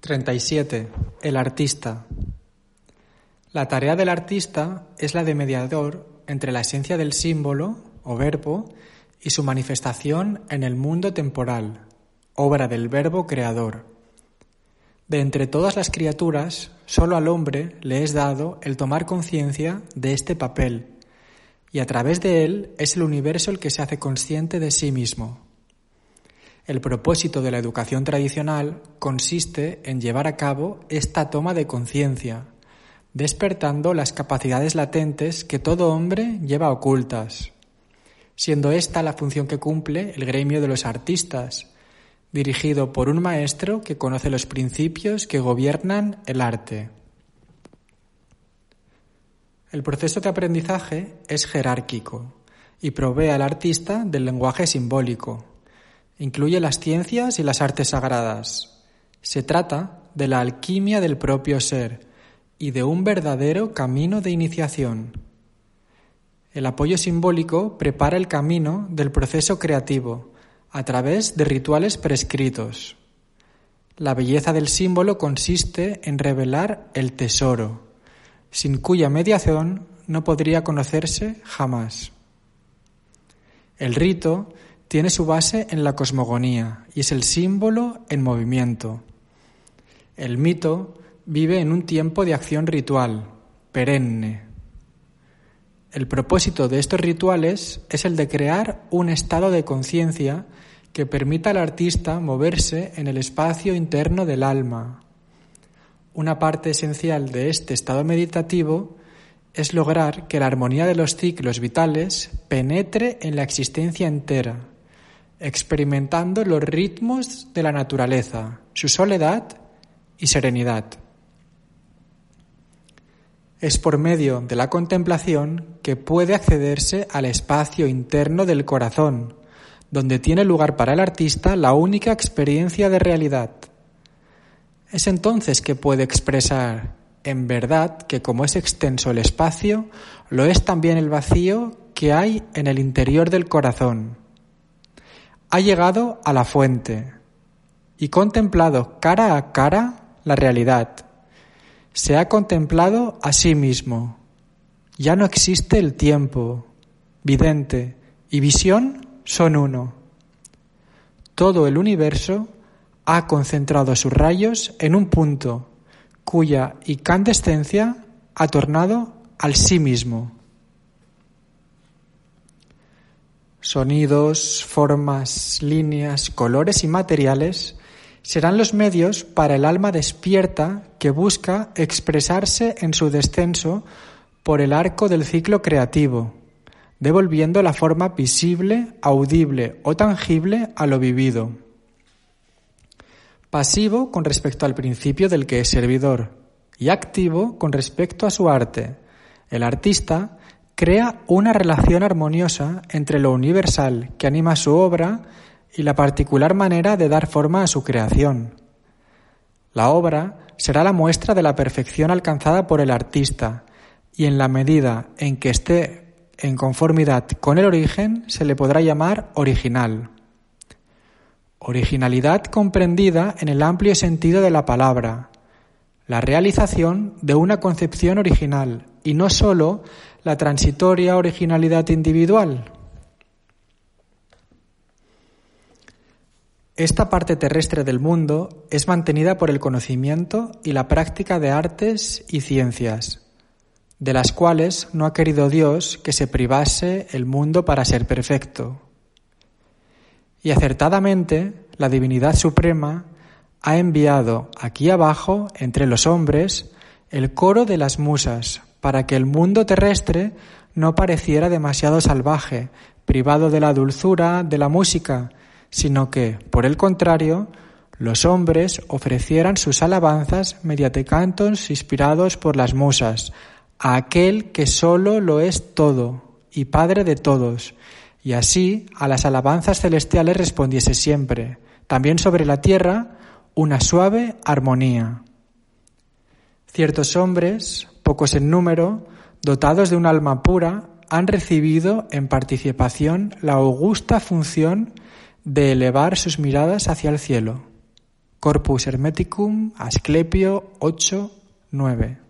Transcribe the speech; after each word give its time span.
37. 0.00 0.88
El 1.22 1.36
artista. 1.36 2.06
La 3.52 3.66
tarea 3.66 3.96
del 3.96 4.08
artista 4.08 4.86
es 4.96 5.14
la 5.14 5.24
de 5.24 5.34
mediador 5.34 6.06
entre 6.28 6.52
la 6.52 6.60
esencia 6.60 6.96
del 6.96 7.12
símbolo 7.12 7.78
o 8.04 8.16
verbo 8.16 8.72
y 9.20 9.30
su 9.30 9.42
manifestación 9.42 10.42
en 10.50 10.62
el 10.62 10.76
mundo 10.76 11.12
temporal, 11.12 11.80
obra 12.34 12.68
del 12.68 12.88
verbo 12.88 13.26
creador. 13.26 13.86
De 15.08 15.18
entre 15.18 15.48
todas 15.48 15.74
las 15.74 15.90
criaturas, 15.90 16.70
solo 16.86 17.16
al 17.16 17.26
hombre 17.26 17.74
le 17.80 18.04
es 18.04 18.12
dado 18.12 18.60
el 18.62 18.76
tomar 18.76 19.04
conciencia 19.04 19.82
de 19.96 20.12
este 20.12 20.36
papel, 20.36 20.94
y 21.72 21.80
a 21.80 21.86
través 21.86 22.20
de 22.20 22.44
él 22.44 22.70
es 22.78 22.94
el 22.94 23.02
universo 23.02 23.50
el 23.50 23.58
que 23.58 23.70
se 23.70 23.82
hace 23.82 23.98
consciente 23.98 24.60
de 24.60 24.70
sí 24.70 24.92
mismo. 24.92 25.47
El 26.68 26.82
propósito 26.82 27.40
de 27.40 27.50
la 27.50 27.56
educación 27.56 28.04
tradicional 28.04 28.82
consiste 28.98 29.80
en 29.84 30.02
llevar 30.02 30.26
a 30.26 30.36
cabo 30.36 30.80
esta 30.90 31.30
toma 31.30 31.54
de 31.54 31.66
conciencia, 31.66 32.44
despertando 33.14 33.94
las 33.94 34.12
capacidades 34.12 34.74
latentes 34.74 35.44
que 35.44 35.58
todo 35.58 35.88
hombre 35.94 36.38
lleva 36.42 36.70
ocultas, 36.70 37.52
siendo 38.36 38.70
esta 38.70 39.02
la 39.02 39.14
función 39.14 39.46
que 39.46 39.56
cumple 39.56 40.12
el 40.14 40.26
gremio 40.26 40.60
de 40.60 40.68
los 40.68 40.84
artistas, 40.84 41.68
dirigido 42.32 42.92
por 42.92 43.08
un 43.08 43.22
maestro 43.22 43.80
que 43.80 43.96
conoce 43.96 44.28
los 44.28 44.44
principios 44.44 45.26
que 45.26 45.40
gobiernan 45.40 46.20
el 46.26 46.42
arte. 46.42 46.90
El 49.72 49.82
proceso 49.82 50.20
de 50.20 50.28
aprendizaje 50.28 51.14
es 51.28 51.46
jerárquico 51.46 52.34
y 52.78 52.90
provee 52.90 53.30
al 53.30 53.40
artista 53.40 54.04
del 54.04 54.26
lenguaje 54.26 54.66
simbólico. 54.66 55.47
Incluye 56.18 56.60
las 56.60 56.80
ciencias 56.80 57.38
y 57.38 57.42
las 57.42 57.62
artes 57.62 57.90
sagradas. 57.90 58.82
Se 59.22 59.42
trata 59.42 60.00
de 60.14 60.28
la 60.28 60.40
alquimia 60.40 61.00
del 61.00 61.16
propio 61.16 61.60
ser 61.60 62.06
y 62.58 62.72
de 62.72 62.82
un 62.82 63.04
verdadero 63.04 63.72
camino 63.72 64.20
de 64.20 64.30
iniciación. 64.30 65.12
El 66.52 66.66
apoyo 66.66 66.98
simbólico 66.98 67.78
prepara 67.78 68.16
el 68.16 68.26
camino 68.26 68.88
del 68.90 69.12
proceso 69.12 69.58
creativo 69.58 70.32
a 70.70 70.84
través 70.84 71.36
de 71.36 71.44
rituales 71.44 71.96
prescritos. 71.96 72.96
La 73.96 74.14
belleza 74.14 74.52
del 74.52 74.68
símbolo 74.68 75.18
consiste 75.18 76.00
en 76.04 76.18
revelar 76.18 76.88
el 76.94 77.12
tesoro 77.12 77.88
sin 78.50 78.78
cuya 78.78 79.10
mediación 79.10 79.86
no 80.06 80.24
podría 80.24 80.64
conocerse 80.64 81.40
jamás. 81.44 82.12
El 83.76 83.94
rito 83.94 84.52
tiene 84.88 85.10
su 85.10 85.26
base 85.26 85.66
en 85.70 85.84
la 85.84 85.94
cosmogonía 85.94 86.84
y 86.94 87.00
es 87.00 87.12
el 87.12 87.22
símbolo 87.22 88.00
en 88.08 88.22
movimiento. 88.22 89.02
El 90.16 90.38
mito 90.38 90.98
vive 91.26 91.60
en 91.60 91.72
un 91.72 91.82
tiempo 91.82 92.24
de 92.24 92.34
acción 92.34 92.66
ritual, 92.66 93.24
perenne. 93.70 94.42
El 95.92 96.08
propósito 96.08 96.68
de 96.68 96.78
estos 96.78 97.00
rituales 97.00 97.80
es 97.88 98.04
el 98.04 98.16
de 98.16 98.28
crear 98.28 98.82
un 98.90 99.08
estado 99.08 99.50
de 99.50 99.64
conciencia 99.64 100.46
que 100.92 101.06
permita 101.06 101.50
al 101.50 101.58
artista 101.58 102.18
moverse 102.18 102.92
en 102.96 103.06
el 103.06 103.18
espacio 103.18 103.74
interno 103.74 104.26
del 104.26 104.42
alma, 104.42 105.02
una 106.18 106.40
parte 106.40 106.70
esencial 106.70 107.30
de 107.30 107.48
este 107.48 107.74
estado 107.74 108.02
meditativo 108.02 108.96
es 109.54 109.72
lograr 109.72 110.26
que 110.26 110.40
la 110.40 110.46
armonía 110.46 110.84
de 110.84 110.96
los 110.96 111.14
ciclos 111.14 111.60
vitales 111.60 112.32
penetre 112.48 113.18
en 113.22 113.36
la 113.36 113.44
existencia 113.44 114.08
entera, 114.08 114.64
experimentando 115.40 116.44
los 116.44 116.62
ritmos 116.62 117.52
de 117.54 117.62
la 117.62 117.72
naturaleza, 117.72 118.60
su 118.74 118.88
soledad 118.88 119.44
y 120.18 120.26
serenidad. 120.26 120.84
Es 123.60 123.78
por 123.78 123.98
medio 123.98 124.40
de 124.40 124.56
la 124.56 124.70
contemplación 124.70 125.78
que 125.82 125.96
puede 125.96 126.34
accederse 126.34 127.08
al 127.12 127.24
espacio 127.24 127.86
interno 127.86 128.46
del 128.46 128.64
corazón, 128.64 129.34
donde 129.90 130.18
tiene 130.18 130.44
lugar 130.44 130.76
para 130.76 130.92
el 130.92 131.00
artista 131.00 131.56
la 131.56 131.72
única 131.72 132.12
experiencia 132.12 132.88
de 132.88 132.98
realidad. 132.98 133.50
Es 134.92 135.06
entonces 135.06 135.60
que 135.60 135.74
puede 135.74 136.02
expresar 136.02 136.94
en 137.24 137.46
verdad 137.46 137.98
que 138.02 138.22
como 138.22 138.44
es 138.44 138.56
extenso 138.56 139.10
el 139.10 139.18
espacio, 139.18 139.86
lo 140.30 140.44
es 140.44 140.64
también 140.64 140.96
el 140.96 141.08
vacío 141.08 141.76
que 141.94 142.12
hay 142.12 142.42
en 142.54 142.68
el 142.68 142.78
interior 142.78 143.28
del 143.28 143.48
corazón. 143.48 144.16
Ha 145.50 145.60
llegado 145.60 146.20
a 146.24 146.32
la 146.32 146.44
fuente 146.44 147.12
y 147.96 148.08
contemplado 148.08 149.00
cara 149.00 149.36
a 149.36 149.52
cara 149.52 149.94
la 150.24 150.36
realidad. 150.36 151.06
Se 151.92 152.16
ha 152.16 152.28
contemplado 152.28 153.18
a 153.22 153.32
sí 153.32 153.54
mismo. 153.54 154.18
Ya 154.98 155.16
no 155.16 155.24
existe 155.24 155.78
el 155.78 155.94
tiempo. 155.94 156.66
Vidente 157.22 157.96
y 158.30 158.40
visión 158.40 159.06
son 159.24 159.56
uno. 159.56 159.94
Todo 161.34 161.66
el 161.66 161.78
universo 161.78 162.48
ha 163.04 163.26
concentrado 163.26 163.96
sus 163.96 164.12
rayos 164.12 164.74
en 164.78 164.94
un 164.94 165.06
punto 165.06 165.70
cuya 166.24 166.74
incandescencia 166.84 168.04
ha 168.34 168.48
tornado 168.48 169.14
al 169.38 169.54
sí 169.54 169.78
mismo. 169.78 170.37
Sonidos, 173.60 174.64
formas, 174.64 175.62
líneas, 175.62 176.30
colores 176.30 176.84
y 176.84 176.88
materiales 176.88 177.76
serán 178.22 178.56
los 178.56 178.72
medios 178.72 179.24
para 179.24 179.56
el 179.56 179.64
alma 179.64 179.90
despierta 179.90 180.84
que 180.98 181.10
busca 181.10 181.70
expresarse 181.74 182.76
en 182.78 182.94
su 182.94 183.10
descenso 183.10 183.84
por 184.44 184.60
el 184.60 184.72
arco 184.72 185.08
del 185.08 185.24
ciclo 185.24 185.60
creativo, 185.60 186.34
devolviendo 187.00 187.62
la 187.62 187.72
forma 187.72 188.10
visible, 188.10 188.94
audible 189.02 189.80
o 189.82 189.96
tangible 189.96 190.68
a 190.76 190.86
lo 190.86 190.98
vivido. 190.98 191.50
Pasivo 193.50 194.12
con 194.12 194.24
respecto 194.24 194.66
al 194.66 194.74
principio 194.74 195.28
del 195.28 195.46
que 195.46 195.60
es 195.60 195.68
servidor 195.68 196.30
y 196.78 196.90
activo 196.90 197.58
con 197.58 197.72
respecto 197.72 198.26
a 198.26 198.30
su 198.30 198.48
arte. 198.48 198.96
El 199.50 199.62
artista 199.62 200.37
crea 200.78 201.22
una 201.26 201.52
relación 201.52 202.04
armoniosa 202.04 202.82
entre 202.90 203.18
lo 203.18 203.32
universal 203.32 204.10
que 204.16 204.28
anima 204.28 204.54
su 204.54 204.76
obra 204.76 205.22
y 205.76 205.82
la 205.82 205.96
particular 205.96 206.54
manera 206.54 206.96
de 206.96 207.08
dar 207.08 207.26
forma 207.26 207.64
a 207.64 207.66
su 207.66 207.82
creación. 207.82 208.54
La 209.72 209.88
obra 209.88 210.46
será 210.56 210.84
la 210.84 210.92
muestra 210.92 211.34
de 211.34 211.42
la 211.42 211.56
perfección 211.56 212.12
alcanzada 212.12 212.68
por 212.68 212.80
el 212.80 212.92
artista 212.92 213.64
y 214.14 214.26
en 214.26 214.38
la 214.38 214.46
medida 214.46 215.08
en 215.18 215.36
que 215.38 215.50
esté 215.50 216.14
en 216.38 216.54
conformidad 216.54 217.26
con 217.40 217.58
el 217.58 217.64
origen 217.64 218.22
se 218.28 218.44
le 218.44 218.54
podrá 218.54 218.80
llamar 218.80 219.30
original. 219.34 220.10
Originalidad 221.58 222.44
comprendida 222.44 223.34
en 223.40 223.48
el 223.48 223.64
amplio 223.64 223.96
sentido 223.96 224.42
de 224.42 224.50
la 224.50 224.64
palabra, 224.64 225.30
la 226.06 226.20
realización 226.20 227.14
de 227.20 227.34
una 227.34 227.58
concepción 227.58 228.18
original 228.18 228.86
y 229.02 229.14
no 229.14 229.28
sólo 229.28 229.82
la 230.24 230.36
transitoria 230.36 231.16
originalidad 231.16 231.88
individual. 231.88 232.72
Esta 236.76 237.10
parte 237.10 237.34
terrestre 237.34 237.82
del 237.82 237.98
mundo 237.98 238.64
es 238.70 238.86
mantenida 238.86 239.36
por 239.36 239.50
el 239.50 239.58
conocimiento 239.58 240.52
y 240.62 240.72
la 240.72 240.86
práctica 240.86 241.40
de 241.40 241.50
artes 241.50 242.24
y 242.28 242.40
ciencias, 242.40 243.26
de 243.98 244.12
las 244.12 244.32
cuales 244.32 244.88
no 244.92 245.04
ha 245.04 245.12
querido 245.12 245.48
Dios 245.48 245.98
que 245.98 246.12
se 246.12 246.28
privase 246.28 247.08
el 247.10 247.26
mundo 247.26 247.64
para 247.64 247.84
ser 247.84 248.06
perfecto. 248.06 248.80
Y 250.40 250.52
acertadamente 250.52 251.66
la 251.78 251.88
divinidad 251.88 252.36
suprema 252.36 253.06
ha 253.60 253.76
enviado 253.76 254.48
aquí 254.56 254.90
abajo, 254.90 255.48
entre 255.56 255.86
los 255.86 256.06
hombres, 256.06 256.70
el 257.10 257.34
coro 257.34 257.64
de 257.64 257.76
las 257.76 257.98
musas, 257.98 258.62
para 258.80 259.06
que 259.06 259.16
el 259.16 259.26
mundo 259.26 259.66
terrestre 259.66 260.32
no 260.74 260.94
pareciera 260.94 261.48
demasiado 261.48 262.00
salvaje, 262.00 262.68
privado 263.04 263.50
de 263.50 263.60
la 263.60 263.72
dulzura 263.72 264.42
de 264.44 264.58
la 264.58 264.68
música, 264.68 265.30
sino 265.70 266.10
que, 266.10 266.38
por 266.50 266.66
el 266.66 266.76
contrario, 266.76 267.48
los 267.98 268.24
hombres 268.24 268.80
ofrecieran 268.88 269.56
sus 269.56 269.82
alabanzas 269.82 270.58
mediante 270.62 271.04
cantos 271.04 271.70
inspirados 271.70 272.36
por 272.36 272.56
las 272.56 272.74
musas, 272.74 273.32
a 273.78 273.96
aquel 273.96 274.52
que 274.52 274.66
solo 274.66 275.20
lo 275.20 275.40
es 275.40 275.74
todo 275.74 276.38
y 276.52 276.66
Padre 276.66 277.04
de 277.04 277.16
todos, 277.16 277.74
y 278.22 278.32
así 278.32 278.86
a 278.94 279.08
las 279.08 279.24
alabanzas 279.24 279.80
celestiales 279.80 280.36
respondiese 280.36 280.94
siempre, 280.94 281.58
también 281.86 282.18
sobre 282.18 282.44
la 282.44 282.60
tierra, 282.60 283.16
una 283.54 283.80
suave 283.80 284.36
armonía. 284.44 285.22
Ciertos 286.66 287.16
hombres, 287.16 287.88
pocos 288.08 288.32
en 288.32 288.48
número, 288.48 289.06
dotados 289.42 289.90
de 289.90 289.96
un 289.96 290.06
alma 290.06 290.42
pura, 290.42 290.88
han 291.10 291.26
recibido 291.26 292.08
en 292.10 292.26
participación 292.26 293.34
la 293.42 293.52
augusta 293.52 294.18
función 294.18 294.94
de 295.44 295.72
elevar 295.72 296.16
sus 296.16 296.38
miradas 296.38 296.88
hacia 296.88 297.10
el 297.10 297.18
cielo. 297.18 297.64
Corpus 298.40 298.86
Hermeticum, 298.86 299.72
Asclepio 299.76 300.72
8, 300.78 301.30
9. 301.70 302.27